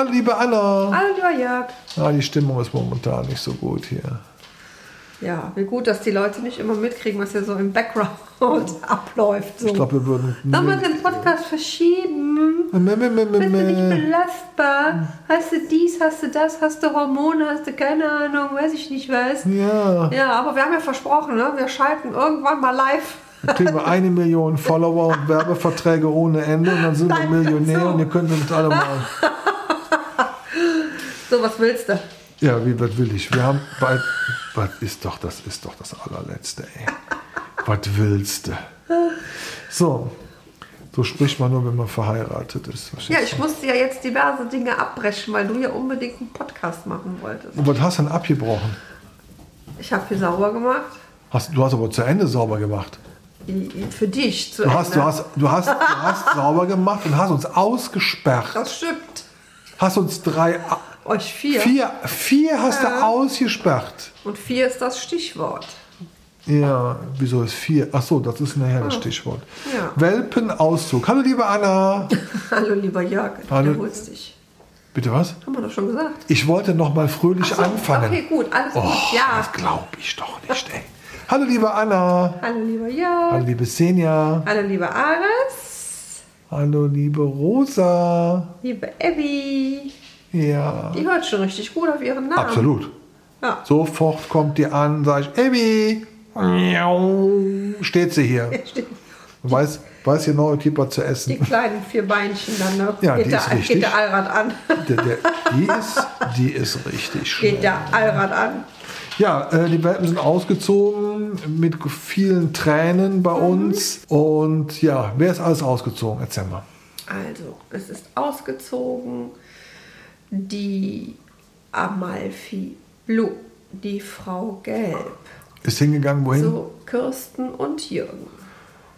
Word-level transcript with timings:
Hallo, 0.00 0.12
liebe 0.12 0.34
Anna. 0.34 0.90
Hallo, 0.94 1.14
lieber 1.14 1.30
Jörg. 1.30 1.66
Ja, 1.94 2.10
die 2.10 2.22
Stimmung 2.22 2.58
ist 2.58 2.72
momentan 2.72 3.26
nicht 3.26 3.38
so 3.40 3.52
gut 3.52 3.84
hier. 3.84 4.00
Ja, 5.20 5.52
wie 5.54 5.64
gut, 5.64 5.86
dass 5.86 6.00
die 6.00 6.10
Leute 6.10 6.40
nicht 6.40 6.58
immer 6.58 6.72
mitkriegen, 6.72 7.20
was 7.20 7.32
hier 7.32 7.44
so 7.44 7.54
im 7.56 7.70
Background 7.70 8.08
abläuft. 8.88 9.60
So. 9.60 9.66
Ich 9.66 9.74
glaube, 9.74 9.92
wir 9.92 10.06
würden. 10.06 10.36
Wir 10.42 10.76
den 10.76 11.02
Podcast 11.02 11.44
verschieben? 11.44 12.70
Meh, 12.72 12.96
meh, 12.96 13.10
meh, 13.10 13.24
Bist 13.26 13.42
du 13.42 13.48
nicht 13.50 13.90
belastbar? 13.90 15.08
Hast 15.28 15.52
du 15.52 15.56
dies, 15.70 16.00
hast 16.00 16.22
du 16.22 16.28
das, 16.28 16.62
hast 16.62 16.82
du 16.82 16.94
Hormone, 16.94 17.44
hast 17.50 17.66
du 17.66 17.74
keine 17.74 18.10
Ahnung, 18.10 18.54
weiß 18.54 18.72
ich 18.72 18.88
nicht 18.88 19.10
was. 19.10 19.44
Ja, 19.44 20.10
Ja, 20.10 20.32
aber 20.32 20.56
wir 20.56 20.62
haben 20.62 20.72
ja 20.72 20.80
versprochen, 20.80 21.36
ne? 21.36 21.52
wir 21.56 21.68
schalten 21.68 22.14
irgendwann 22.14 22.58
mal 22.58 22.70
live. 22.74 23.18
dann 23.42 23.54
kriegen 23.54 23.74
wir 23.74 23.86
eine 23.86 24.08
Million 24.08 24.56
Follower 24.56 25.08
und 25.08 25.28
Werbeverträge 25.28 26.10
ohne 26.10 26.42
Ende 26.42 26.70
und 26.70 26.82
dann 26.84 26.94
sind 26.94 27.08
wir 27.10 27.18
Nein, 27.18 27.30
Millionär 27.42 27.80
so. 27.80 27.86
und 27.88 27.98
ihr 27.98 28.06
könnt 28.06 28.30
uns 28.32 28.50
alle 28.50 28.68
mal. 28.70 28.86
So, 31.30 31.40
was 31.40 31.58
willst 31.60 31.88
du? 31.88 31.98
Ja, 32.40 32.64
wie 32.66 32.78
was 32.80 32.96
will 32.98 33.14
ich? 33.14 33.32
Wir 33.32 33.42
haben 33.42 33.60
bald. 33.78 34.02
Was 34.54 34.70
ist 34.80 35.04
doch, 35.04 35.16
das 35.18 35.40
ist 35.46 35.64
doch 35.64 35.74
das 35.76 35.94
allerletzte, 35.94 36.64
ey. 36.64 36.86
Was 37.66 37.78
willst 37.94 38.48
du? 38.48 38.52
So. 39.70 40.10
So 40.92 41.04
spricht 41.04 41.38
man 41.38 41.52
nur, 41.52 41.64
wenn 41.64 41.76
man 41.76 41.86
verheiratet 41.86 42.66
ist. 42.66 42.90
Ja, 43.08 43.18
du? 43.18 43.24
ich 43.24 43.38
musste 43.38 43.66
ja 43.66 43.74
jetzt 43.74 44.02
diverse 44.02 44.44
Dinge 44.46 44.76
abbrechen, 44.76 45.32
weil 45.32 45.46
du 45.46 45.54
ja 45.60 45.70
unbedingt 45.70 46.20
einen 46.20 46.32
Podcast 46.32 46.84
machen 46.86 47.16
wolltest. 47.20 47.56
Und 47.56 47.64
was 47.64 47.78
hast 47.80 47.98
du 47.98 48.02
denn 48.02 48.12
abgebrochen? 48.12 48.74
Ich 49.78 49.92
habe 49.92 50.02
hier 50.08 50.18
sauber 50.18 50.52
gemacht. 50.52 50.90
Hast, 51.30 51.54
du 51.54 51.64
hast 51.64 51.74
aber 51.74 51.90
zu 51.90 52.02
Ende 52.02 52.26
sauber 52.26 52.58
gemacht. 52.58 52.98
Für 53.96 54.08
dich 54.08 54.52
zu 54.52 54.64
Du 54.64 54.72
hast, 54.74 54.96
du 54.96 54.98
Ende. 54.98 55.06
hast, 55.06 55.24
du 55.36 55.50
hast, 55.50 55.68
du 55.68 55.74
hast 55.78 56.24
sauber 56.34 56.66
gemacht 56.66 57.06
und 57.06 57.16
hast 57.16 57.30
uns 57.30 57.46
ausgesperrt. 57.46 58.48
Das 58.52 58.76
stimmt. 58.78 59.24
Hast 59.78 59.96
uns 59.96 60.22
drei, 60.22 60.58
Euch 61.04 61.32
vier. 61.32 61.60
vier, 61.60 61.90
vier 62.04 62.62
hast 62.62 62.82
du 62.82 62.86
ausgesperrt. 63.02 64.10
Und 64.24 64.36
vier 64.38 64.66
ist 64.68 64.80
das 64.80 65.02
Stichwort. 65.02 65.66
Ja, 66.46 66.96
wieso 67.18 67.42
ist 67.42 67.54
vier? 67.54 67.88
Ach 67.92 68.02
so, 68.02 68.18
das 68.20 68.40
ist 68.40 68.56
nachher 68.56 68.82
das 68.82 68.94
Stichwort. 68.94 69.42
Ja. 69.74 69.92
Welpenauszug. 69.96 71.06
Hallo, 71.08 71.20
liebe 71.20 71.44
Anna. 71.44 72.08
Hallo, 72.50 72.74
lieber 72.74 73.02
Jörg. 73.02 73.32
Du 73.46 73.50
Hallo. 73.54 73.70
wiederholst 73.70 74.08
dich. 74.08 74.34
Bitte 74.92 75.12
was? 75.12 75.34
Haben 75.46 75.54
wir 75.54 75.62
doch 75.62 75.70
schon 75.70 75.86
gesagt. 75.86 76.24
Ich 76.28 76.46
wollte 76.46 76.74
noch 76.74 76.92
mal 76.94 77.08
fröhlich 77.08 77.46
so, 77.46 77.62
anfangen. 77.62 78.06
Okay, 78.10 78.24
gut. 78.28 78.46
Alles 78.52 78.74
Oh, 78.74 78.80
gut. 78.82 78.92
Ja. 79.14 79.38
das 79.38 79.52
glaube 79.52 79.86
ich 79.98 80.16
doch 80.16 80.40
nicht, 80.48 80.68
ey. 80.74 80.82
Hallo, 81.28 81.44
liebe 81.44 81.70
Anna. 81.72 82.34
Hallo, 82.42 82.64
lieber 82.64 82.88
Jörg. 82.88 83.32
Hallo, 83.32 83.44
liebe 83.44 83.64
Senja. 83.64 84.42
Hallo, 84.44 84.66
lieber 84.66 84.92
Ares. 84.92 86.22
Hallo, 86.50 86.86
liebe 86.86 87.22
Rosa. 87.22 88.48
Liebe 88.62 88.90
Abby. 89.00 89.92
Ja, 90.32 90.92
Die 90.96 91.04
hört 91.06 91.26
schon 91.26 91.40
richtig 91.42 91.74
gut 91.74 91.88
auf 91.88 92.02
ihren 92.02 92.28
Namen. 92.28 92.38
absolut. 92.38 92.90
Ja. 93.42 93.58
Sofort 93.64 94.28
kommt 94.28 94.58
die 94.58 94.66
an, 94.66 95.04
sage 95.04 95.28
ich, 95.34 95.46
Abby. 95.46 96.06
Steht 97.80 98.12
sie 98.14 98.24
hier. 98.26 98.50
Stimmt. 98.66 98.88
Und 99.42 99.50
weiß, 99.50 99.80
weiß 100.04 100.26
genau, 100.26 100.54
gibt 100.56 100.78
was 100.78 100.90
zu 100.90 101.00
Die 101.00 101.06
essen. 101.06 101.40
kleinen 101.44 101.82
vier 101.82 102.06
Beinchen 102.06 102.54
dann. 102.58 102.76
Ne? 102.76 102.94
Ja, 103.00 103.16
geht, 103.16 103.26
die 103.26 103.30
der, 103.30 103.38
ist 103.40 103.50
richtig. 103.50 103.68
geht 103.68 103.82
der 103.82 103.94
Allrad 103.94 104.30
an. 104.30 104.52
Der, 104.88 104.96
der, 104.96 105.16
die, 105.56 105.64
ist, 105.64 106.06
die 106.36 106.50
ist 106.50 106.78
richtig 106.86 107.30
schön. 107.32 107.50
geht 107.52 107.62
der 107.62 107.78
Allrad 107.92 108.32
an. 108.32 108.64
Ja, 109.18 109.48
äh, 109.50 109.68
die 109.68 109.82
Welpen 109.82 110.06
sind 110.06 110.18
ausgezogen 110.18 111.32
mit 111.58 111.76
vielen 111.90 112.52
Tränen 112.52 113.22
bei 113.22 113.32
uns. 113.32 114.00
Und 114.08 114.80
ja, 114.82 115.12
wer 115.16 115.32
ist 115.32 115.40
alles 115.40 115.62
ausgezogen? 115.62 116.20
Erzähl 116.22 116.44
mal. 116.44 116.62
Also, 117.06 117.56
es 117.70 117.88
ist 117.90 118.04
ausgezogen 118.14 119.30
die 120.30 121.16
Amalfi 121.72 122.76
Blue, 123.06 123.32
die 123.72 124.00
Frau 124.00 124.60
Gelb, 124.62 125.16
Ist 125.62 125.78
hingegangen, 125.78 126.24
wohin? 126.24 126.42
zu 126.42 126.70
Kirsten 126.86 127.48
und 127.50 127.90
Jürgen. 127.90 128.26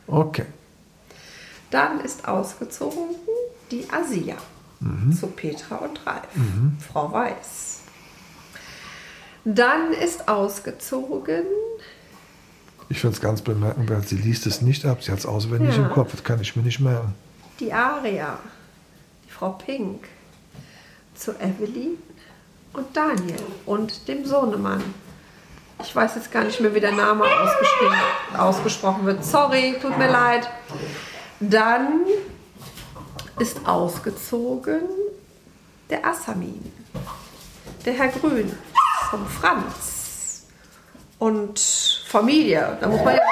Okay. 0.06 0.46
Dann 1.70 2.00
ist 2.00 2.28
ausgezogen 2.28 3.14
die 3.70 3.86
Asia 3.90 4.36
zu 5.18 5.28
Petra 5.28 5.76
und 5.76 6.04
Ralf, 6.06 6.26
Frau 6.92 7.12
Weiß. 7.12 7.80
Dann 9.44 9.92
ist 9.92 10.28
ausgezogen 10.28 11.44
Ich 12.88 13.00
finde 13.00 13.14
es 13.16 13.22
ganz 13.22 13.42
bemerkenswert, 13.42 14.08
sie 14.08 14.16
liest 14.16 14.46
es 14.46 14.60
nicht 14.60 14.84
ab. 14.84 15.02
Sie 15.02 15.10
hat 15.12 15.18
es 15.20 15.26
auswendig 15.26 15.76
Ja. 15.76 15.84
im 15.86 15.90
Kopf. 15.92 16.10
Das 16.12 16.22
kann 16.24 16.40
ich 16.40 16.54
mir 16.56 16.62
nicht 16.62 16.80
merken. 16.80 17.14
die 17.60 17.72
Aria, 17.72 18.38
die 19.26 19.30
Frau 19.30 19.50
Pink, 19.52 20.04
zu 21.22 21.32
Evelyn 21.38 21.98
und 22.72 22.96
Daniel 22.96 23.42
und 23.64 24.08
dem 24.08 24.24
Sohnemann. 24.26 24.82
Ich 25.82 25.94
weiß 25.94 26.16
jetzt 26.16 26.32
gar 26.32 26.44
nicht 26.44 26.60
mehr, 26.60 26.74
wie 26.74 26.80
der 26.80 26.92
Name 26.92 27.24
ausgesprochen 28.36 29.06
wird. 29.06 29.24
Sorry, 29.24 29.76
tut 29.80 29.96
mir 29.98 30.10
leid. 30.10 30.48
Dann 31.40 32.00
ist 33.38 33.66
ausgezogen 33.66 34.82
der 35.90 36.04
Assamin, 36.06 36.72
der 37.84 37.92
Herr 37.94 38.08
Grün 38.08 38.52
vom 39.10 39.26
Franz 39.26 40.46
und 41.18 41.58
Familie. 42.06 42.78
Da 42.80 42.88
muss 42.88 43.04
man 43.04 43.14
ja 43.14 43.22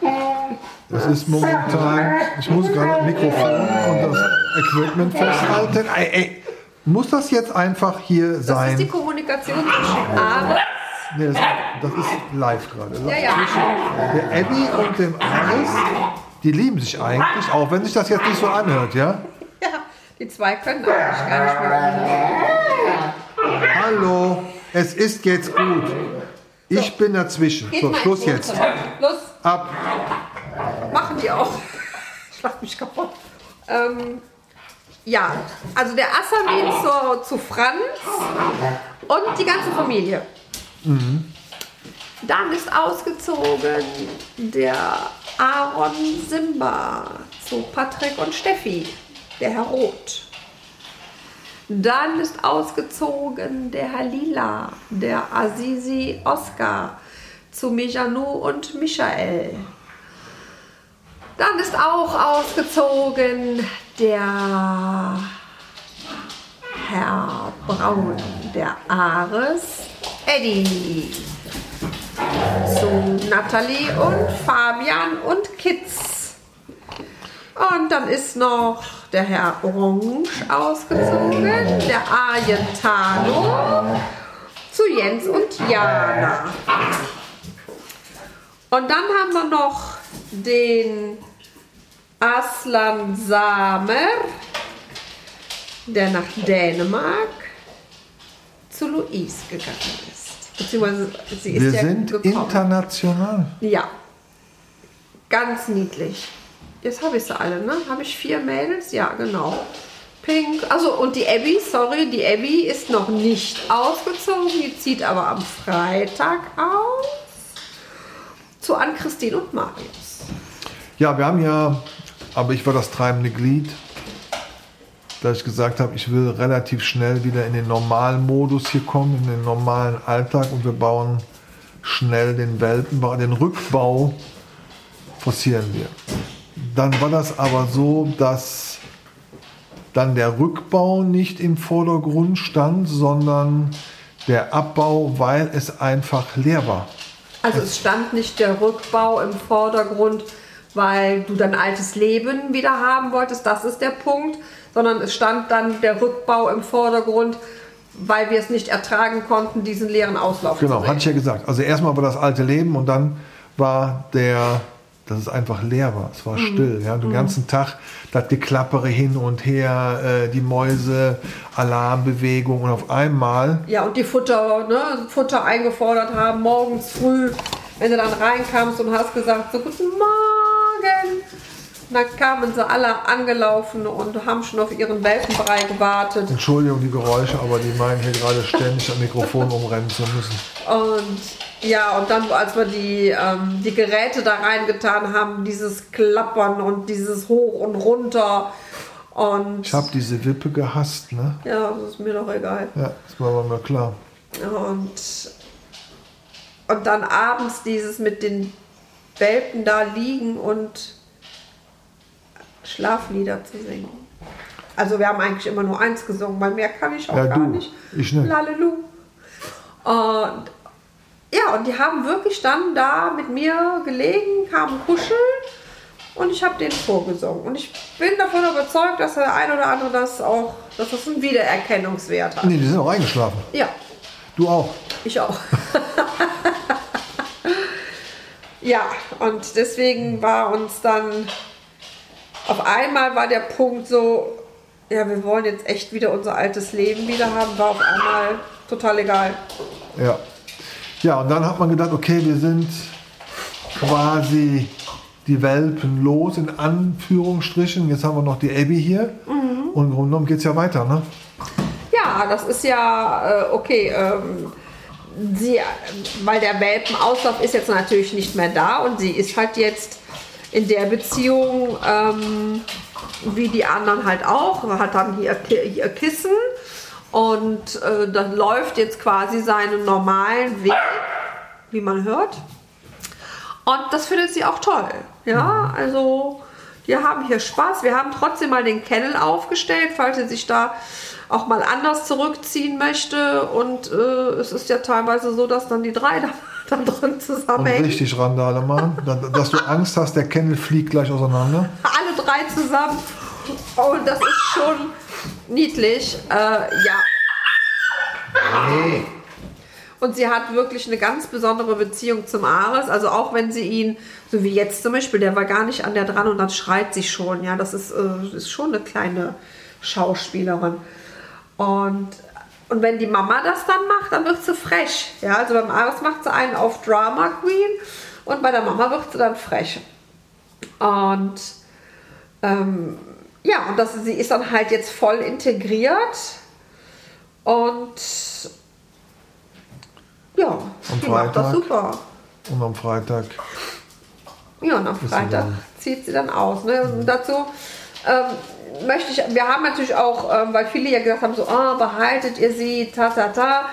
sagen, 0.00 0.58
Das 0.88 1.06
ist 1.06 1.28
momentan, 1.28 2.20
ich 2.38 2.50
muss 2.50 2.66
gerade 2.72 2.98
das 2.98 3.04
Mikrofon 3.04 3.50
und 3.60 4.02
das 4.02 4.18
Equipment 4.58 5.12
festhalten. 5.12 5.86
Ey, 5.94 6.08
ey, 6.12 6.42
muss 6.84 7.10
das 7.10 7.30
jetzt 7.30 7.54
einfach 7.54 8.00
hier 8.00 8.28
das 8.32 8.38
ist 8.40 8.48
die 8.48 8.52
sein? 8.52 8.88
Kommunikation 8.88 9.58
zwischen 9.64 10.18
Ares 10.18 10.60
Nee, 11.16 11.26
das, 11.28 11.36
das 11.80 11.90
ist 11.92 12.10
live 12.34 12.70
gerade. 12.70 12.98
Ja, 13.08 13.16
ja. 13.16 13.32
Der 14.14 14.40
Abby 14.40 14.68
und 14.76 14.98
dem 14.98 15.14
Aris, 15.20 15.70
die 16.42 16.52
lieben 16.52 16.78
sich 16.80 17.00
eigentlich, 17.00 17.50
auch 17.52 17.70
wenn 17.70 17.82
sich 17.82 17.94
das 17.94 18.08
jetzt 18.10 18.26
nicht 18.26 18.38
so 18.38 18.46
anhört, 18.46 18.94
ja? 18.94 19.18
Ja, 19.62 19.68
die 20.18 20.28
zwei 20.28 20.56
können 20.56 20.84
eigentlich 20.84 21.28
gar 21.28 21.46
nicht 21.46 21.60
mehr. 21.60 23.14
Hallo, 23.82 24.42
es 24.74 24.92
ist 24.94 25.24
jetzt 25.24 25.56
gut. 25.56 25.84
Ich 26.68 26.96
bin 26.98 27.14
dazwischen. 27.14 27.70
Geht 27.70 27.80
So, 27.80 27.94
Schluss 27.94 28.26
jetzt. 28.26 28.52
Los, 29.00 29.16
Ab. 29.42 29.70
machen 30.92 31.16
die 31.22 31.30
auch. 31.30 31.52
Schlag 32.38 32.60
mich 32.60 32.78
kaputt. 32.78 33.10
Ähm, 33.66 34.20
ja, 35.08 35.32
also 35.74 35.94
der 35.96 36.06
Assamin 36.08 36.70
zu, 36.82 37.28
zu 37.28 37.38
Franz 37.38 37.80
und 39.08 39.38
die 39.38 39.44
ganze 39.44 39.70
Familie. 39.72 40.22
Dann 42.22 42.52
ist 42.52 42.70
ausgezogen 42.72 43.84
der 44.36 44.76
Aaron 45.38 45.94
Simba 46.28 47.10
zu 47.48 47.62
Patrick 47.74 48.18
und 48.18 48.34
Steffi, 48.34 48.86
der 49.40 49.50
Herr 49.50 49.62
Roth. 49.62 50.26
Dann 51.68 52.18
ist 52.20 52.42
ausgezogen 52.42 53.70
der 53.70 53.92
Herr 53.92 54.04
Lila, 54.04 54.72
der 54.90 55.32
Azizi 55.32 56.20
Oscar 56.24 56.98
zu 57.50 57.70
Mijanu 57.70 58.22
und 58.22 58.74
Michael. 58.74 59.56
Dann 61.38 61.56
ist 61.60 61.72
auch 61.72 62.36
ausgezogen 62.36 63.64
der 63.96 65.20
Herr 66.90 67.52
Braun, 67.64 68.16
der 68.52 68.76
Ares 68.88 69.86
Eddie. 70.26 71.14
Zu 72.80 73.28
Nathalie 73.30 73.88
und 74.00 74.28
Fabian 74.44 75.18
und 75.24 75.56
Kitz. 75.56 76.34
Und 77.54 77.88
dann 77.92 78.08
ist 78.08 78.34
noch 78.34 78.82
der 79.12 79.22
Herr 79.22 79.54
Orange 79.62 80.28
ausgezogen, 80.48 81.44
der 81.44 82.02
Argentano 82.34 83.96
zu 84.72 84.82
Jens 84.88 85.28
und 85.28 85.70
Jana. 85.70 86.46
Und 88.70 88.90
dann 88.90 89.04
haben 89.18 89.32
wir 89.32 89.44
noch 89.44 89.98
den 90.30 91.18
Aslan 92.20 93.14
Samer, 93.14 93.94
der 95.86 96.10
nach 96.10 96.24
Dänemark 96.36 97.28
zu 98.70 98.88
Louise 98.88 99.36
gegangen 99.48 100.00
ist. 100.12 100.56
Beziehungsweise 100.56 101.10
sie 101.42 101.52
ist 101.52 101.62
Wir 101.62 101.70
ja 101.72 101.80
sind 101.80 102.10
gekommen. 102.10 102.44
international. 102.44 103.46
Ja, 103.60 103.84
ganz 105.28 105.68
niedlich. 105.68 106.26
Jetzt 106.82 107.02
habe 107.02 107.16
ich 107.16 107.24
sie 107.24 107.38
alle, 107.38 107.60
ne? 107.60 107.74
Habe 107.88 108.02
ich 108.02 108.16
vier 108.16 108.38
Mädels? 108.40 108.90
Ja, 108.92 109.12
genau. 109.16 109.64
Pink. 110.22 110.62
Also 110.68 110.94
und 110.98 111.14
die 111.14 111.26
Abby, 111.26 111.58
sorry, 111.60 112.10
die 112.10 112.24
Abby 112.26 112.62
ist 112.66 112.90
noch 112.90 113.08
nicht 113.08 113.58
ausgezogen. 113.70 114.48
Die 114.48 114.76
zieht 114.76 115.02
aber 115.02 115.28
am 115.28 115.40
Freitag 115.40 116.40
aus. 116.56 117.06
Zu 118.60 118.74
Ann-Christine 118.74 119.38
und 119.38 119.54
Marius. 119.54 120.18
Ja, 120.98 121.16
wir 121.16 121.24
haben 121.26 121.42
ja, 121.42 121.80
aber 122.38 122.52
ich 122.52 122.64
war 122.64 122.72
das 122.72 122.92
treibende 122.92 123.30
Glied. 123.30 123.68
da 125.22 125.32
ich 125.32 125.42
gesagt 125.42 125.80
habe, 125.80 125.96
ich 125.96 126.12
will 126.12 126.30
relativ 126.30 126.84
schnell 126.84 127.24
wieder 127.24 127.44
in 127.44 127.52
den 127.52 127.66
normalen 127.66 128.24
Modus 128.24 128.68
hier 128.68 128.82
kommen, 128.82 129.16
in 129.24 129.28
den 129.28 129.42
normalen 129.42 130.00
Alltag 130.06 130.46
und 130.52 130.64
wir 130.64 130.70
bauen 130.70 131.18
schnell 131.82 132.36
den 132.36 132.60
Welpenbau, 132.60 133.16
den 133.16 133.32
Rückbau 133.32 134.14
forcieren 135.18 135.64
wir. 135.74 135.86
Dann 136.76 137.00
war 137.00 137.10
das 137.10 137.40
aber 137.40 137.66
so, 137.72 138.06
dass 138.18 138.78
dann 139.92 140.14
der 140.14 140.38
Rückbau 140.38 141.02
nicht 141.02 141.40
im 141.40 141.56
Vordergrund 141.56 142.38
stand, 142.38 142.88
sondern 142.88 143.70
der 144.28 144.54
Abbau, 144.54 145.18
weil 145.18 145.50
es 145.52 145.80
einfach 145.80 146.36
leer 146.36 146.64
war. 146.68 146.86
Also 147.42 147.58
es 147.58 147.78
stand 147.78 148.12
nicht 148.12 148.38
der 148.38 148.60
Rückbau 148.60 149.22
im 149.22 149.32
Vordergrund, 149.32 150.22
weil 150.78 151.20
du 151.22 151.34
dein 151.34 151.54
altes 151.54 151.94
Leben 151.94 152.54
wieder 152.54 152.70
haben 152.70 153.12
wolltest, 153.12 153.44
das 153.44 153.64
ist 153.66 153.80
der 153.82 153.90
Punkt, 153.90 154.38
sondern 154.72 155.02
es 155.02 155.12
stand 155.14 155.50
dann 155.50 155.80
der 155.82 156.00
Rückbau 156.00 156.48
im 156.48 156.62
Vordergrund, 156.62 157.36
weil 158.00 158.30
wir 158.30 158.38
es 158.38 158.48
nicht 158.48 158.68
ertragen 158.68 159.24
konnten, 159.28 159.64
diesen 159.64 159.88
leeren 159.90 160.16
Auslauf 160.16 160.58
Genau, 160.60 160.76
zu 160.76 160.80
sehen. 160.82 160.88
hatte 160.88 160.98
ich 161.00 161.04
ja 161.04 161.12
gesagt. 161.12 161.46
Also 161.48 161.60
erstmal 161.62 161.94
war 161.96 162.02
das 162.04 162.16
alte 162.16 162.44
Leben 162.44 162.76
und 162.76 162.86
dann 162.86 163.16
war 163.56 164.04
der, 164.14 164.60
dass 165.06 165.18
es 165.18 165.28
einfach 165.28 165.62
leer 165.64 165.92
war. 165.96 166.10
Es 166.14 166.24
war 166.24 166.34
Mhm. 166.34 166.46
still. 166.46 166.82
Ja, 166.86 166.96
den 166.96 167.12
ganzen 167.12 167.48
Tag 167.48 167.76
das 168.12 168.28
Geklappere 168.28 168.86
hin 168.88 169.16
und 169.16 169.44
her, 169.44 170.00
äh, 170.04 170.28
die 170.28 170.40
Mäuse, 170.40 171.16
Alarmbewegung 171.56 172.62
und 172.62 172.70
auf 172.70 172.88
einmal 172.88 173.58
Ja, 173.66 173.82
und 173.82 173.96
die 173.96 174.04
Futter, 174.04 174.66
ne, 174.68 174.80
Futter 175.08 175.44
eingefordert 175.44 176.14
haben, 176.14 176.40
morgens 176.42 176.92
früh, 176.92 177.30
wenn 177.80 177.90
du 177.90 177.96
dann 177.96 178.12
reinkamst 178.12 178.80
und 178.80 178.92
hast 178.96 179.12
gesagt, 179.14 179.50
so 179.52 179.58
guten 179.58 179.88
Morgen. 179.88 180.37
Und 181.88 181.94
dann 181.94 182.16
kamen 182.18 182.52
sie 182.54 182.66
alle 182.66 183.06
angelaufen 183.06 183.86
und 183.86 184.26
haben 184.26 184.42
schon 184.42 184.60
auf 184.60 184.78
ihren 184.78 185.02
Welpenbrei 185.02 185.62
gewartet. 185.62 186.30
Entschuldigung 186.30 186.80
die 186.82 186.90
Geräusche, 186.90 187.38
aber 187.40 187.58
die 187.58 187.72
meinen 187.78 188.00
hier 188.02 188.12
gerade 188.12 188.42
ständig 188.42 188.90
am 188.90 188.98
Mikrofon 189.00 189.50
umrennen 189.50 189.88
zu 189.88 190.02
müssen. 190.02 190.38
Und 190.66 191.18
ja, 191.62 191.98
und 191.98 192.10
dann, 192.10 192.30
als 192.30 192.54
wir 192.54 192.66
die, 192.66 193.08
ähm, 193.08 193.62
die 193.64 193.74
Geräte 193.74 194.22
da 194.22 194.34
reingetan 194.34 195.14
haben, 195.14 195.44
dieses 195.44 195.90
Klappern 195.90 196.60
und 196.60 196.90
dieses 196.90 197.28
Hoch 197.30 197.60
und 197.60 197.74
runter. 197.76 198.52
Und 199.14 199.66
Ich 199.66 199.72
habe 199.72 199.88
diese 199.92 200.22
Wippe 200.24 200.50
gehasst, 200.50 201.10
ne? 201.12 201.36
ja, 201.44 201.72
das 201.72 201.92
ist 201.94 202.00
mir 202.00 202.12
doch 202.12 202.32
egal. 202.32 202.68
Ja, 202.76 202.92
das 203.08 203.18
war 203.18 203.42
mir 203.44 203.58
klar. 203.60 203.94
Und, 204.42 204.90
und 206.68 206.86
dann 206.86 207.02
abends 207.02 207.62
dieses 207.64 207.98
mit 207.98 208.22
den 208.22 208.52
Welpen 209.18 209.64
da 209.64 209.82
liegen 209.82 210.36
und 210.38 210.94
Schlaflieder 212.64 213.44
zu 213.44 213.58
singen. 213.62 213.88
Also 214.76 214.98
wir 214.98 215.08
haben 215.08 215.20
eigentlich 215.20 215.46
immer 215.46 215.62
nur 215.62 215.80
eins 215.80 216.06
gesungen, 216.06 216.40
weil 216.40 216.52
mehr 216.52 216.68
kann 216.68 216.96
ich 216.96 217.08
auch 217.10 217.16
Ja, 217.16 217.26
gar 217.26 217.38
du. 217.38 217.44
nicht. 217.46 217.72
Ich 217.96 218.12
nicht. 218.12 218.28
Lalelu. 218.28 218.74
Und 219.84 220.44
ja, 221.32 221.54
und 221.56 221.66
die 221.66 221.78
haben 221.78 222.04
wirklich 222.06 222.40
dann 222.42 222.74
da 222.74 223.10
mit 223.14 223.28
mir 223.28 223.82
gelegen, 223.84 224.48
kamen 224.50 224.80
kuscheln 224.86 225.18
und 226.14 226.30
ich 226.30 226.42
habe 226.42 226.56
denen 226.58 226.72
vorgesungen. 226.72 227.42
Und 227.46 227.54
ich 227.56 227.72
bin 227.98 228.10
davon 228.16 228.40
überzeugt, 228.44 229.00
dass 229.00 229.14
der 229.14 229.34
ein 229.34 229.50
oder 229.52 229.66
andere 229.66 229.90
das 229.90 230.20
auch, 230.20 230.54
dass 230.76 230.90
das 230.90 231.06
einen 231.06 231.20
Wiedererkennungswert 231.20 232.36
hat. 232.36 232.44
Nee, 232.44 232.56
die 232.56 232.66
sind 232.66 232.78
auch 232.78 232.88
eingeschlafen. 232.88 233.38
Ja, 233.52 233.68
Du 234.36 234.48
auch. 234.48 234.68
ich 235.04 235.18
auch. 235.20 235.36
ja, 238.68 238.82
und 239.18 239.56
deswegen 239.56 240.20
war 240.20 240.52
uns 240.52 240.80
dann 240.82 241.26
auf 242.46 242.64
einmal 242.66 243.14
war 243.14 243.26
der 243.26 243.40
Punkt 243.40 243.86
so, 243.86 244.38
ja, 244.90 245.08
wir 245.08 245.22
wollen 245.24 245.44
jetzt 245.44 245.66
echt 245.66 245.92
wieder 245.92 246.12
unser 246.12 246.34
altes 246.34 246.72
Leben 246.72 247.08
wieder 247.08 247.26
haben, 247.34 247.58
war 247.58 247.70
auf 247.70 247.80
einmal 247.80 248.38
total 248.68 248.98
egal. 248.98 249.34
Ja. 249.96 250.18
Ja, 251.02 251.20
und 251.20 251.30
dann 251.30 251.46
hat 251.46 251.58
man 251.58 251.70
gedacht, 251.70 251.92
okay, 251.92 252.20
wir 252.24 252.36
sind 252.36 252.68
quasi 253.78 254.68
die 255.26 255.40
Welpen 255.40 256.02
los, 256.02 256.38
in 256.38 256.58
Anführungsstrichen. 256.58 257.88
Jetzt 257.88 258.02
haben 258.02 258.16
wir 258.16 258.22
noch 258.22 258.38
die 258.38 258.50
Abby 258.50 258.82
hier. 258.82 259.12
Mhm. 259.26 259.70
Und 259.74 259.84
im 259.84 259.90
Grunde 259.90 260.08
genommen 260.08 260.26
geht 260.26 260.38
es 260.38 260.44
ja 260.44 260.56
weiter, 260.56 260.84
ne? 260.84 261.02
Ja, 261.92 262.26
das 262.28 262.44
ist 262.44 262.64
ja 262.64 263.42
äh, 263.42 263.52
okay. 263.52 263.92
Ähm, 263.94 264.52
sie, 265.34 265.60
weil 266.24 266.40
der 266.40 266.60
Welpenauslauf 266.60 267.42
ist 267.42 267.54
jetzt 267.54 267.68
natürlich 267.68 268.12
nicht 268.12 268.34
mehr 268.34 268.48
da 268.48 268.78
und 268.78 269.00
sie 269.00 269.10
ist 269.10 269.36
halt 269.36 269.56
jetzt 269.56 269.98
in 270.52 270.68
der 270.68 270.86
Beziehung 270.86 271.76
ähm, 271.86 272.62
wie 273.22 273.48
die 273.48 273.64
anderen 273.64 274.04
halt 274.04 274.24
auch, 274.24 274.62
hat 274.78 274.94
dann 274.94 275.16
hier 275.16 275.36
ihr 275.64 275.88
Kissen 275.88 276.30
und 277.10 277.82
äh, 277.82 278.10
das 278.10 278.34
läuft 278.34 278.78
jetzt 278.78 279.00
quasi 279.00 279.42
seinen 279.42 279.84
normalen 279.84 280.62
Weg, 280.62 280.72
wie 281.70 281.80
man 281.80 282.04
hört. 282.04 282.36
Und 283.64 283.80
das 283.90 284.06
findet 284.06 284.32
sie 284.32 284.44
auch 284.44 284.60
toll. 284.60 284.88
Ja, 285.24 285.74
also 285.76 286.42
wir 286.88 287.02
haben 287.02 287.26
hier 287.26 287.38
Spaß. 287.38 287.82
Wir 287.82 287.94
haben 287.94 288.10
trotzdem 288.18 288.48
mal 288.50 288.64
den 288.64 288.82
Kennel 288.82 289.14
aufgestellt, 289.14 289.90
falls 289.94 290.16
sie 290.16 290.26
sich 290.26 290.46
da 290.46 290.74
auch 291.28 291.46
mal 291.46 291.62
anders 291.62 292.06
zurückziehen 292.06 292.78
möchte. 292.78 293.42
Und 293.42 293.92
äh, 293.92 293.94
es 294.40 294.52
ist 294.52 294.70
ja 294.70 294.78
teilweise 294.78 295.34
so, 295.34 295.46
dass 295.46 295.68
dann 295.68 295.82
die 295.82 295.92
drei 295.92 296.20
da, 296.20 296.30
da 296.70 296.76
drin 296.82 297.12
Und 297.12 297.22
zusammenhängen. 297.22 297.84
richtig 297.84 298.18
Randale 298.18 298.62
machen. 298.62 298.96
Dass- 299.04 299.30
Dass 299.32 299.50
du 299.50 299.58
Angst 299.58 299.96
hast, 299.98 300.16
der 300.16 300.28
Kennel 300.28 300.56
fliegt 300.56 300.90
gleich 300.90 301.10
auseinander. 301.10 301.68
Alle 301.82 302.16
drei 302.24 302.40
zusammen. 302.54 302.98
Und 303.76 304.06
das 304.08 304.18
ist 304.18 304.52
schon 304.54 304.90
niedlich. 305.48 306.18
Äh, 306.30 306.34
ja. 306.34 306.94
Und 310.00 310.14
sie 310.14 310.28
hat 310.28 310.52
wirklich 310.52 310.86
eine 310.86 310.96
ganz 310.96 311.26
besondere 311.26 311.74
Beziehung 311.74 312.26
zum 312.26 312.44
Ares. 312.44 312.88
Also 312.88 313.08
auch 313.08 313.34
wenn 313.34 313.50
sie 313.50 313.62
ihn, 313.62 313.96
so 314.30 314.44
wie 314.44 314.50
jetzt 314.50 314.82
zum 314.82 314.92
Beispiel, 314.92 315.18
der 315.18 315.34
war 315.34 315.44
gar 315.44 315.64
nicht 315.64 315.84
an 315.84 315.94
der 315.94 316.04
dran 316.04 316.28
und 316.28 316.38
dann 316.38 316.50
schreit 316.50 316.94
sie 316.94 317.02
schon. 317.02 317.42
Ja, 317.42 317.56
das 317.56 317.74
ist, 317.74 317.90
äh, 317.90 318.36
ist 318.36 318.50
schon 318.50 318.74
eine 318.74 318.82
kleine 318.82 319.34
Schauspielerin. 319.80 320.76
Und, 321.56 322.10
und 322.68 322.82
wenn 322.82 322.98
die 322.98 323.08
Mama 323.08 323.42
das 323.42 323.66
dann 323.66 323.88
macht, 323.88 324.12
dann 324.12 324.24
wird 324.24 324.44
sie 324.44 324.54
frech. 324.54 325.14
Ja, 325.20 325.38
also 325.38 325.54
beim 325.54 325.70
Ares 325.70 326.00
macht 326.00 326.22
sie 326.22 326.32
einen 326.32 326.54
auf 326.54 326.82
Drama 326.82 327.30
Queen 327.42 327.70
und 328.24 328.40
bei 328.42 328.52
der 328.52 328.62
Mama 328.62 328.90
wird 328.90 329.10
sie 329.10 329.18
dann 329.18 329.34
frech. 329.34 329.80
Und 330.78 331.40
ähm, 332.42 332.98
ja, 333.42 333.66
und 333.68 333.78
das, 333.78 333.94
sie 334.04 334.12
ist 334.12 334.30
dann 334.30 334.50
halt 334.50 334.70
jetzt 334.70 334.90
voll 334.90 335.16
integriert. 335.16 336.16
Und 337.42 337.94
ja, 340.38 340.48
Am 340.48 341.00
die 341.00 341.08
macht 341.08 341.36
das 341.36 341.46
Freitag? 341.46 341.52
super. 341.52 341.98
Und 342.50 342.62
am 342.62 342.74
Freitag. 342.74 343.24
Ja, 344.60 344.76
und 344.76 344.86
am 344.86 344.96
Freitag 344.96 345.44
zieht 345.78 346.04
sie 346.06 346.12
dann 346.12 346.30
aus. 346.30 346.64
Ne? 346.64 346.82
Und 346.82 347.06
dazu 347.06 347.46
ähm, 348.06 348.86
möchte 348.86 349.12
ich, 349.12 349.34
wir 349.34 349.46
haben 349.46 349.62
natürlich 349.62 349.94
auch, 349.94 350.32
ähm, 350.32 350.52
weil 350.52 350.66
viele 350.66 350.90
ja 350.90 350.98
gesagt 351.00 351.22
haben, 351.22 351.34
so, 351.34 351.46
ah, 351.46 351.74
behaltet 351.74 352.38
ihr 352.38 352.52
sie, 352.52 352.90
ta, 352.94 353.10
ta, 353.10 353.28
ta. 353.28 353.66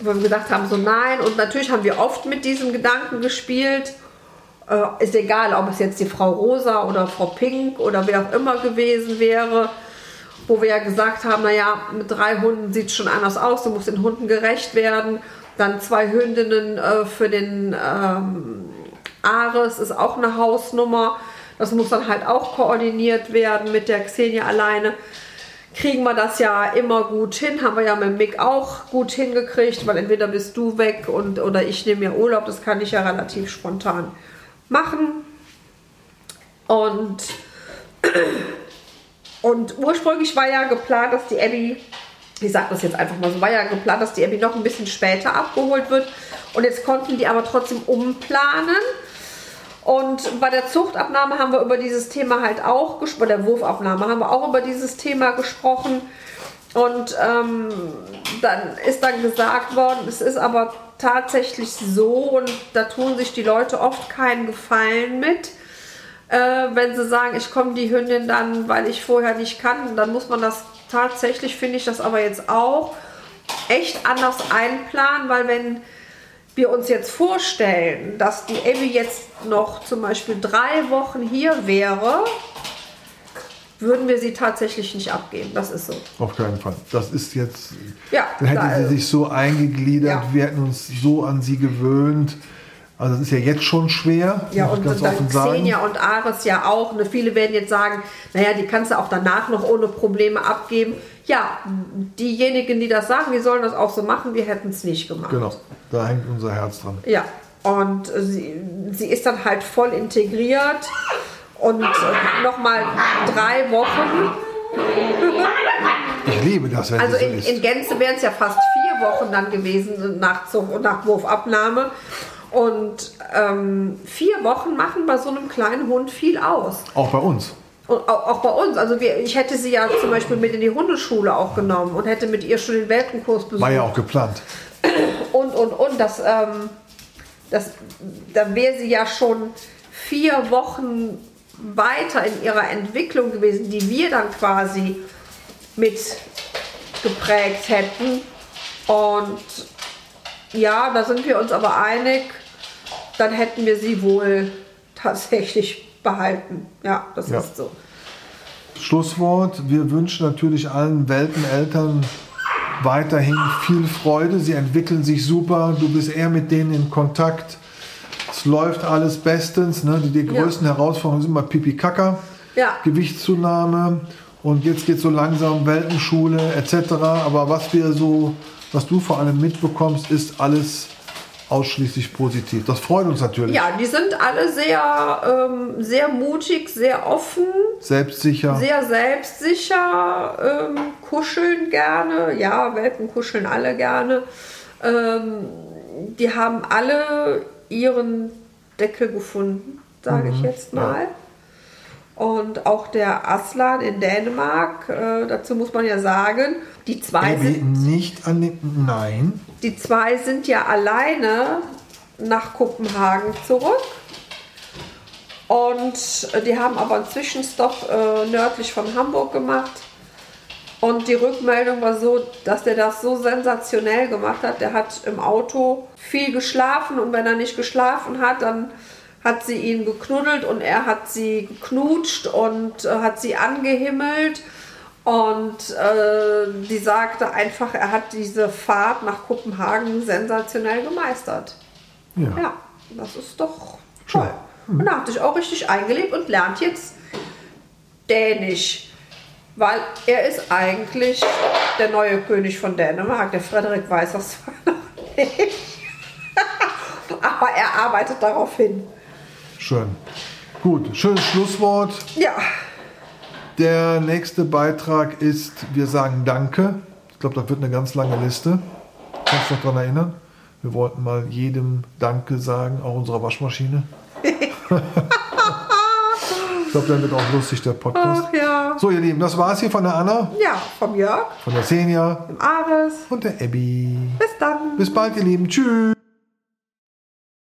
Wo 0.00 0.14
wir 0.14 0.22
gesagt 0.22 0.50
haben, 0.50 0.68
so 0.68 0.76
nein. 0.76 1.20
Und 1.20 1.36
natürlich 1.36 1.70
haben 1.70 1.84
wir 1.84 1.98
oft 1.98 2.24
mit 2.26 2.44
diesem 2.44 2.72
Gedanken 2.72 3.20
gespielt. 3.20 3.94
Äh, 4.68 5.04
ist 5.04 5.14
egal, 5.14 5.52
ob 5.54 5.70
es 5.70 5.78
jetzt 5.78 6.00
die 6.00 6.06
Frau 6.06 6.30
Rosa 6.30 6.84
oder 6.84 7.06
Frau 7.06 7.26
Pink 7.26 7.78
oder 7.78 8.06
wer 8.06 8.22
auch 8.22 8.32
immer 8.32 8.58
gewesen 8.58 9.18
wäre. 9.18 9.68
Wo 10.46 10.60
wir 10.60 10.68
ja 10.68 10.78
gesagt 10.78 11.24
haben, 11.24 11.42
naja, 11.42 11.74
mit 11.92 12.10
drei 12.10 12.38
Hunden 12.38 12.72
sieht 12.72 12.86
es 12.86 12.94
schon 12.94 13.08
anders 13.08 13.36
aus, 13.36 13.62
du 13.62 13.70
musst 13.70 13.88
den 13.88 14.02
Hunden 14.02 14.26
gerecht 14.26 14.74
werden. 14.74 15.20
Dann 15.56 15.80
zwei 15.80 16.10
Hündinnen 16.10 16.78
äh, 16.78 17.04
für 17.04 17.28
den 17.28 17.74
ähm, 17.74 18.70
Ares 19.22 19.78
ist 19.78 19.92
auch 19.92 20.16
eine 20.16 20.36
Hausnummer. 20.36 21.18
Das 21.58 21.72
muss 21.72 21.90
dann 21.90 22.08
halt 22.08 22.26
auch 22.26 22.56
koordiniert 22.56 23.32
werden 23.32 23.70
mit 23.70 23.88
der 23.88 24.04
Xenia 24.04 24.44
alleine. 24.44 24.94
Kriegen 25.74 26.02
wir 26.02 26.14
das 26.14 26.38
ja 26.38 26.64
immer 26.72 27.04
gut 27.04 27.34
hin, 27.34 27.62
haben 27.62 27.76
wir 27.76 27.84
ja 27.84 27.94
mit 27.94 28.18
Mick 28.18 28.40
auch 28.40 28.86
gut 28.90 29.12
hingekriegt, 29.12 29.86
weil 29.86 29.98
entweder 29.98 30.26
bist 30.26 30.56
du 30.56 30.78
weg 30.78 31.08
und, 31.08 31.38
oder 31.38 31.62
ich 31.62 31.86
nehme 31.86 32.08
mir 32.08 32.16
Urlaub, 32.16 32.46
das 32.46 32.62
kann 32.62 32.80
ich 32.80 32.90
ja 32.90 33.08
relativ 33.08 33.50
spontan 33.50 34.10
machen. 34.68 35.24
Und, 36.66 37.24
und 39.42 39.78
ursprünglich 39.78 40.34
war 40.34 40.48
ja 40.48 40.64
geplant, 40.64 41.12
dass 41.12 41.26
die 41.28 41.40
Abby, 41.40 41.76
ich 42.40 42.52
sag 42.52 42.70
das 42.70 42.82
jetzt 42.82 42.98
einfach 42.98 43.18
mal 43.18 43.30
so, 43.30 43.40
war 43.40 43.50
ja 43.50 43.64
geplant, 43.64 44.00
dass 44.00 44.14
die 44.14 44.24
Abby 44.24 44.38
noch 44.38 44.54
ein 44.54 44.62
bisschen 44.62 44.86
später 44.86 45.34
abgeholt 45.34 45.90
wird. 45.90 46.08
Und 46.54 46.64
jetzt 46.64 46.84
konnten 46.84 47.18
die 47.18 47.26
aber 47.26 47.44
trotzdem 47.44 47.82
umplanen. 47.86 48.76
Und 49.84 50.40
bei 50.40 50.50
der 50.50 50.66
Zuchtabnahme 50.66 51.38
haben 51.38 51.52
wir 51.52 51.60
über 51.60 51.76
dieses 51.76 52.08
Thema 52.08 52.42
halt 52.42 52.64
auch 52.64 53.00
gesprochen, 53.00 53.20
bei 53.20 53.26
der 53.26 53.44
Wurfabnahme 53.44 54.06
haben 54.06 54.20
wir 54.20 54.30
auch 54.30 54.48
über 54.48 54.60
dieses 54.60 54.96
Thema 54.96 55.32
gesprochen. 55.32 56.02
Und 56.74 57.16
ähm, 57.20 57.68
dann 58.42 58.76
ist 58.86 59.02
dann 59.02 59.22
gesagt 59.22 59.74
worden, 59.74 60.06
es 60.08 60.20
ist 60.20 60.36
aber 60.36 60.72
tatsächlich 60.98 61.70
so, 61.70 62.12
und 62.12 62.50
da 62.74 62.84
tun 62.84 63.16
sich 63.16 63.32
die 63.32 63.42
Leute 63.42 63.80
oft 63.80 64.08
keinen 64.08 64.46
Gefallen 64.46 65.18
mit, 65.18 65.50
äh, 66.28 66.68
wenn 66.74 66.94
sie 66.94 67.08
sagen, 67.08 67.36
ich 67.36 67.50
komme 67.50 67.74
die 67.74 67.90
Hündin 67.90 68.28
dann, 68.28 68.68
weil 68.68 68.86
ich 68.86 69.04
vorher 69.04 69.34
nicht 69.34 69.60
kann, 69.60 69.96
dann 69.96 70.12
muss 70.12 70.28
man 70.28 70.40
das 70.40 70.62
tatsächlich, 70.90 71.56
finde 71.56 71.76
ich 71.76 71.84
das 71.84 72.00
aber 72.00 72.20
jetzt 72.20 72.48
auch, 72.48 72.94
echt 73.68 74.06
anders 74.06 74.36
einplanen, 74.50 75.28
weil 75.28 75.48
wenn 75.48 75.80
wir 76.54 76.70
uns 76.70 76.88
jetzt 76.88 77.10
vorstellen, 77.10 78.18
dass 78.18 78.46
die 78.46 78.58
Abby 78.58 78.86
jetzt 78.92 79.22
noch 79.48 79.84
zum 79.84 80.02
Beispiel 80.02 80.36
drei 80.40 80.88
Wochen 80.90 81.22
hier 81.28 81.66
wäre, 81.66 82.24
würden 83.78 84.08
wir 84.08 84.18
sie 84.18 84.34
tatsächlich 84.34 84.94
nicht 84.94 85.10
abgeben. 85.12 85.52
Das 85.54 85.70
ist 85.70 85.86
so. 85.86 85.94
Auf 86.18 86.36
keinen 86.36 86.58
Fall. 86.60 86.74
Das 86.92 87.10
ist 87.12 87.34
jetzt. 87.34 87.70
Ja, 88.10 88.26
dann 88.38 88.48
hätte 88.48 88.60
da- 88.60 88.76
sie 88.88 88.96
sich 88.96 89.06
so 89.06 89.26
eingegliedert, 89.28 90.24
Ja. 90.24 90.28
wir 90.34 90.44
hätten 90.44 90.62
uns 90.62 90.88
so 91.02 91.24
an 91.24 91.40
sie 91.40 91.56
gewöhnt. 91.56 92.36
Also 93.00 93.14
das 93.14 93.22
ist 93.22 93.30
ja 93.32 93.38
jetzt 93.38 93.62
schon 93.64 93.88
schwer, 93.88 94.42
Ja, 94.52 94.66
und 94.66 94.84
ganz 94.84 95.00
dann. 95.00 95.26
Xenia 95.26 95.78
und 95.78 95.98
Ares 95.98 96.44
ja 96.44 96.66
auch. 96.66 96.92
Ne, 96.92 97.06
viele 97.06 97.34
werden 97.34 97.54
jetzt 97.54 97.70
sagen, 97.70 98.02
naja, 98.34 98.48
die 98.52 98.66
kannst 98.66 98.90
du 98.90 98.98
auch 98.98 99.08
danach 99.08 99.48
noch 99.48 99.66
ohne 99.66 99.88
Probleme 99.88 100.44
abgeben. 100.44 100.92
Ja, 101.24 101.58
diejenigen, 102.18 102.78
die 102.78 102.88
das 102.88 103.08
sagen, 103.08 103.32
die 103.32 103.38
sollen 103.38 103.62
das 103.62 103.72
auch 103.74 103.88
so 103.88 104.02
machen, 104.02 104.34
wir 104.34 104.44
hätten 104.44 104.68
es 104.68 104.84
nicht 104.84 105.08
gemacht. 105.08 105.30
Genau, 105.30 105.50
da 105.90 106.08
hängt 106.08 106.24
unser 106.28 106.52
Herz 106.52 106.82
dran. 106.82 106.98
Ja, 107.06 107.24
und 107.62 108.06
sie, 108.14 108.60
sie 108.92 109.06
ist 109.06 109.24
dann 109.24 109.44
halt 109.46 109.62
voll 109.62 109.94
integriert 109.94 110.80
und 111.58 111.82
äh, 111.82 112.42
nochmal 112.44 112.80
drei 113.34 113.70
Wochen. 113.70 114.30
Ich 116.26 116.44
liebe 116.44 116.68
das, 116.68 116.92
wenn 116.92 117.00
Also 117.00 117.16
so 117.16 117.24
in, 117.24 117.38
in 117.38 117.62
Gänze 117.62 117.98
wären 117.98 118.16
es 118.16 118.22
ja 118.22 118.30
fast 118.30 118.58
vier 118.58 119.06
Wochen 119.08 119.32
dann 119.32 119.50
gewesen 119.50 120.18
nach, 120.20 120.46
Zucht- 120.50 120.80
nach 120.82 121.04
Wurfabnahme. 121.06 121.90
Und 122.50 123.12
ähm, 123.34 124.00
vier 124.04 124.42
Wochen 124.42 124.76
machen 124.76 125.06
bei 125.06 125.16
so 125.18 125.28
einem 125.28 125.48
kleinen 125.48 125.88
Hund 125.88 126.10
viel 126.10 126.36
aus. 126.38 126.78
Auch 126.94 127.10
bei 127.10 127.18
uns. 127.18 127.52
Und 127.86 128.08
auch, 128.08 128.26
auch 128.26 128.42
bei 128.42 128.50
uns. 128.50 128.76
Also 128.76 129.00
wir, 129.00 129.18
ich 129.18 129.36
hätte 129.36 129.56
sie 129.56 129.70
ja 129.72 129.88
zum 130.00 130.10
Beispiel 130.10 130.36
mit 130.36 130.54
in 130.54 130.60
die 130.60 130.70
Hundeschule 130.70 131.34
auch 131.34 131.54
genommen 131.54 131.94
und 131.94 132.06
hätte 132.06 132.26
mit 132.26 132.44
ihr 132.44 132.58
schon 132.58 132.76
den 132.76 132.88
Welpenkurs 132.88 133.44
besucht. 133.44 133.60
War 133.60 133.72
ja 133.72 133.82
auch 133.82 133.94
geplant. 133.94 134.42
Und, 135.32 135.54
und, 135.54 135.72
und. 135.72 136.00
Das, 136.00 136.18
ähm, 136.18 136.70
das, 137.50 137.70
da 138.32 138.52
wäre 138.54 138.78
sie 138.78 138.88
ja 138.88 139.06
schon 139.06 139.50
vier 139.90 140.50
Wochen 140.50 141.18
weiter 141.56 142.24
in 142.24 142.42
ihrer 142.42 142.68
Entwicklung 142.70 143.30
gewesen, 143.30 143.70
die 143.70 143.88
wir 143.88 144.10
dann 144.10 144.30
quasi 144.32 144.96
mit 145.76 145.98
geprägt 147.02 147.68
hätten. 147.68 148.22
Und 148.86 149.40
ja, 150.52 150.90
da 150.92 151.04
sind 151.04 151.26
wir 151.26 151.38
uns 151.38 151.52
aber 151.52 151.76
einig, 151.76 152.24
dann 153.20 153.32
hätten 153.32 153.66
wir 153.66 153.76
sie 153.76 154.02
wohl 154.02 154.50
tatsächlich 154.94 155.86
behalten. 156.02 156.66
Ja, 156.82 157.06
das 157.14 157.28
Ja. 157.28 157.38
ist 157.40 157.56
so. 157.56 157.70
Schlusswort. 158.78 159.62
Wir 159.68 159.90
wünschen 159.90 160.26
natürlich 160.26 160.70
allen 160.70 161.08
Welpeneltern 161.08 162.00
weiterhin 162.82 163.36
viel 163.66 163.86
Freude. 163.86 164.38
Sie 164.40 164.52
entwickeln 164.52 165.04
sich 165.04 165.26
super. 165.26 165.76
Du 165.78 165.88
bist 165.88 166.10
eher 166.14 166.30
mit 166.30 166.50
denen 166.50 166.72
in 166.72 166.90
Kontakt. 166.90 167.58
Es 168.30 168.46
läuft 168.46 168.84
alles 168.84 169.18
bestens. 169.18 169.84
Ne? 169.84 170.00
Die, 170.02 170.08
die 170.10 170.32
Ja. 170.34 170.42
größten 170.42 170.66
Herausforderungen 170.66 171.22
sind 171.22 171.30
immer 171.30 171.42
Pipi 171.42 171.76
Kaka, 171.76 172.18
Ja. 172.56 172.76
Gewichtszunahme 172.84 174.00
und 174.42 174.64
jetzt 174.64 174.86
geht 174.86 174.98
so 175.00 175.10
langsam 175.10 175.66
Welpenschule 175.66 176.40
etc. 176.54 176.92
Aber 177.26 177.48
was 177.50 177.72
wir 177.74 177.92
so, 177.92 178.34
was 178.72 178.86
du 178.86 178.98
vor 178.98 179.18
allem 179.18 179.38
mitbekommst, 179.40 180.10
ist 180.10 180.40
alles 180.40 180.86
ausschließlich 181.50 182.12
positiv. 182.12 182.64
Das 182.64 182.80
freut 182.80 183.06
uns 183.06 183.20
natürlich. 183.20 183.54
Ja, 183.54 183.72
die 183.78 183.86
sind 183.86 184.18
alle 184.20 184.50
sehr, 184.52 185.48
ähm, 185.50 185.82
sehr 185.82 186.08
mutig, 186.08 186.68
sehr 186.68 187.06
offen. 187.06 187.44
Selbstsicher. 187.80 188.56
sehr 188.56 188.84
selbstsicher, 188.84 190.68
ähm, 190.70 190.78
kuscheln 191.02 191.70
gerne. 191.70 192.38
Ja, 192.38 192.74
Welpen 192.74 193.08
kuscheln 193.12 193.46
alle 193.46 193.76
gerne. 193.76 194.22
Ähm, 194.82 195.46
die 196.18 196.34
haben 196.34 196.62
alle 196.68 197.42
ihren 197.68 198.30
Deckel 198.78 199.08
gefunden, 199.08 199.82
sage 200.02 200.30
ich 200.30 200.42
jetzt 200.42 200.72
mal. 200.72 201.08
Und 202.16 202.66
auch 202.66 202.88
der 202.88 203.30
Aslan 203.30 203.80
in 203.80 203.98
Dänemark, 203.98 204.88
äh, 204.90 205.26
dazu 205.26 205.54
muss 205.54 205.72
man 205.72 205.86
ja 205.86 205.98
sagen, 205.98 206.56
die 206.86 207.00
zwei, 207.00 207.34
Abby, 207.34 207.54
sind, 207.54 207.72
nicht 207.86 208.26
an 208.26 208.42
den. 208.42 208.84
Nein. 208.86 209.40
Die 209.62 209.76
zwei 209.76 210.16
sind 210.16 210.46
ja 210.46 210.66
alleine 210.66 211.62
nach 212.18 212.54
Kopenhagen 212.54 213.34
zurück. 213.46 213.82
Und 215.48 216.28
äh, 216.32 216.42
die 216.42 216.58
haben 216.58 216.78
aber 216.78 216.96
einen 216.96 217.08
Zwischenstopp 217.08 217.88
äh, 217.90 218.26
nördlich 218.26 218.72
von 218.72 218.94
Hamburg 218.94 219.32
gemacht. 219.32 219.72
Und 220.80 221.08
die 221.08 221.14
Rückmeldung 221.14 221.82
war 221.82 221.98
so, 221.98 222.24
dass 222.44 222.64
der 222.64 222.74
das 222.74 223.02
so 223.02 223.16
sensationell 223.16 224.08
gemacht 224.08 224.42
hat. 224.42 224.60
Der 224.60 224.72
hat 224.72 225.02
im 225.04 225.20
Auto 225.20 225.88
viel 225.96 226.32
geschlafen 226.32 226.98
und 226.98 227.12
wenn 227.12 227.26
er 227.26 227.36
nicht 227.36 227.56
geschlafen 227.56 228.20
hat, 228.20 228.42
dann 228.42 228.70
hat 229.22 229.44
sie 229.44 229.56
ihn 229.56 229.84
geknuddelt 229.84 230.44
und 230.44 230.62
er 230.62 230.86
hat 230.86 231.10
sie 231.10 231.46
geknutscht 231.46 232.26
und 232.26 232.86
äh, 232.86 232.88
hat 232.88 233.20
sie 233.20 233.36
angehimmelt. 233.36 234.42
Und 235.04 235.70
äh, 235.70 236.66
die 236.68 236.78
sagte 236.78 237.32
einfach, 237.32 237.74
er 237.74 237.90
hat 237.90 238.12
diese 238.12 238.48
Fahrt 238.48 239.02
nach 239.02 239.26
Kopenhagen 239.26 240.04
sensationell 240.04 240.82
gemeistert. 240.82 241.56
Ja. 242.16 242.28
Ja, 242.36 242.52
das 242.90 243.16
ist 243.16 243.40
doch 243.40 243.78
toll. 244.06 244.30
Und 244.66 244.84
da 244.84 244.96
hat 244.96 245.06
sich 245.06 245.20
auch 245.20 245.34
richtig 245.34 245.68
eingelebt 245.68 246.12
und 246.12 246.28
lernt 246.28 246.60
jetzt 246.60 246.94
Dänisch. 248.08 248.88
Weil 249.56 249.80
er 250.06 250.28
ist 250.28 250.50
eigentlich 250.50 251.22
der 251.78 251.90
neue 251.90 252.22
König 252.22 252.58
von 252.58 252.76
Dänemark. 252.76 253.30
Der 253.32 253.40
Frederik 253.40 253.88
weiß 253.88 254.12
das 254.12 254.42
zwar 254.42 254.54
noch 254.64 255.16
nicht. 255.16 255.56
Aber 257.22 257.50
er 257.50 257.74
arbeitet 257.74 258.22
darauf 258.22 258.56
hin. 258.56 258.86
Schön. 259.58 259.96
Gut, 260.62 260.96
schönes 260.96 261.24
Schlusswort. 261.26 261.94
Ja, 262.16 262.34
Der 263.60 264.00
nächste 264.00 264.44
Beitrag 264.44 265.20
ist, 265.20 265.52
wir 265.74 265.86
sagen 265.86 266.22
Danke. 266.24 266.76
Ich 267.10 267.18
glaube, 267.18 267.34
das 267.34 267.46
wird 267.50 267.62
eine 267.62 267.70
ganz 267.70 267.94
lange 267.94 268.16
Liste. 268.16 268.58
Kannst 269.26 269.50
du 269.50 269.54
dich 269.54 269.62
daran 269.62 269.76
erinnern? 269.76 270.14
Wir 270.62 270.72
wollten 270.72 271.04
mal 271.04 271.26
jedem 271.28 271.84
Danke 271.98 272.38
sagen, 272.38 272.80
auch 272.82 272.94
unserer 272.94 273.22
Waschmaschine. 273.22 273.82
ich 274.22 274.32
glaube, 276.72 276.86
dann 276.88 277.02
wird 277.02 277.12
auch 277.12 277.32
lustig 277.34 277.60
der 277.60 277.74
Podcast. 277.74 278.28
ach 278.28 278.32
ja. 278.32 278.76
So, 278.78 278.88
ihr 278.88 279.00
Lieben, 279.00 279.20
das 279.20 279.36
war's 279.36 279.60
hier 279.60 279.70
von 279.70 279.84
der 279.84 279.94
Anna, 279.94 280.30
Ja, 280.42 280.54
vom 280.78 280.94
Jörg, 280.94 281.26
von 281.44 281.52
der 281.52 281.62
Senja 281.62 282.14
dem 282.30 282.40
Ares. 282.40 282.94
und 283.10 283.24
der 283.24 283.34
Abby. 283.42 283.94
Bis 284.18 284.30
dann. 284.38 284.78
Bis 284.78 284.90
bald, 284.90 285.18
ihr 285.18 285.24
Lieben. 285.24 285.46
Tschüss. 285.46 285.99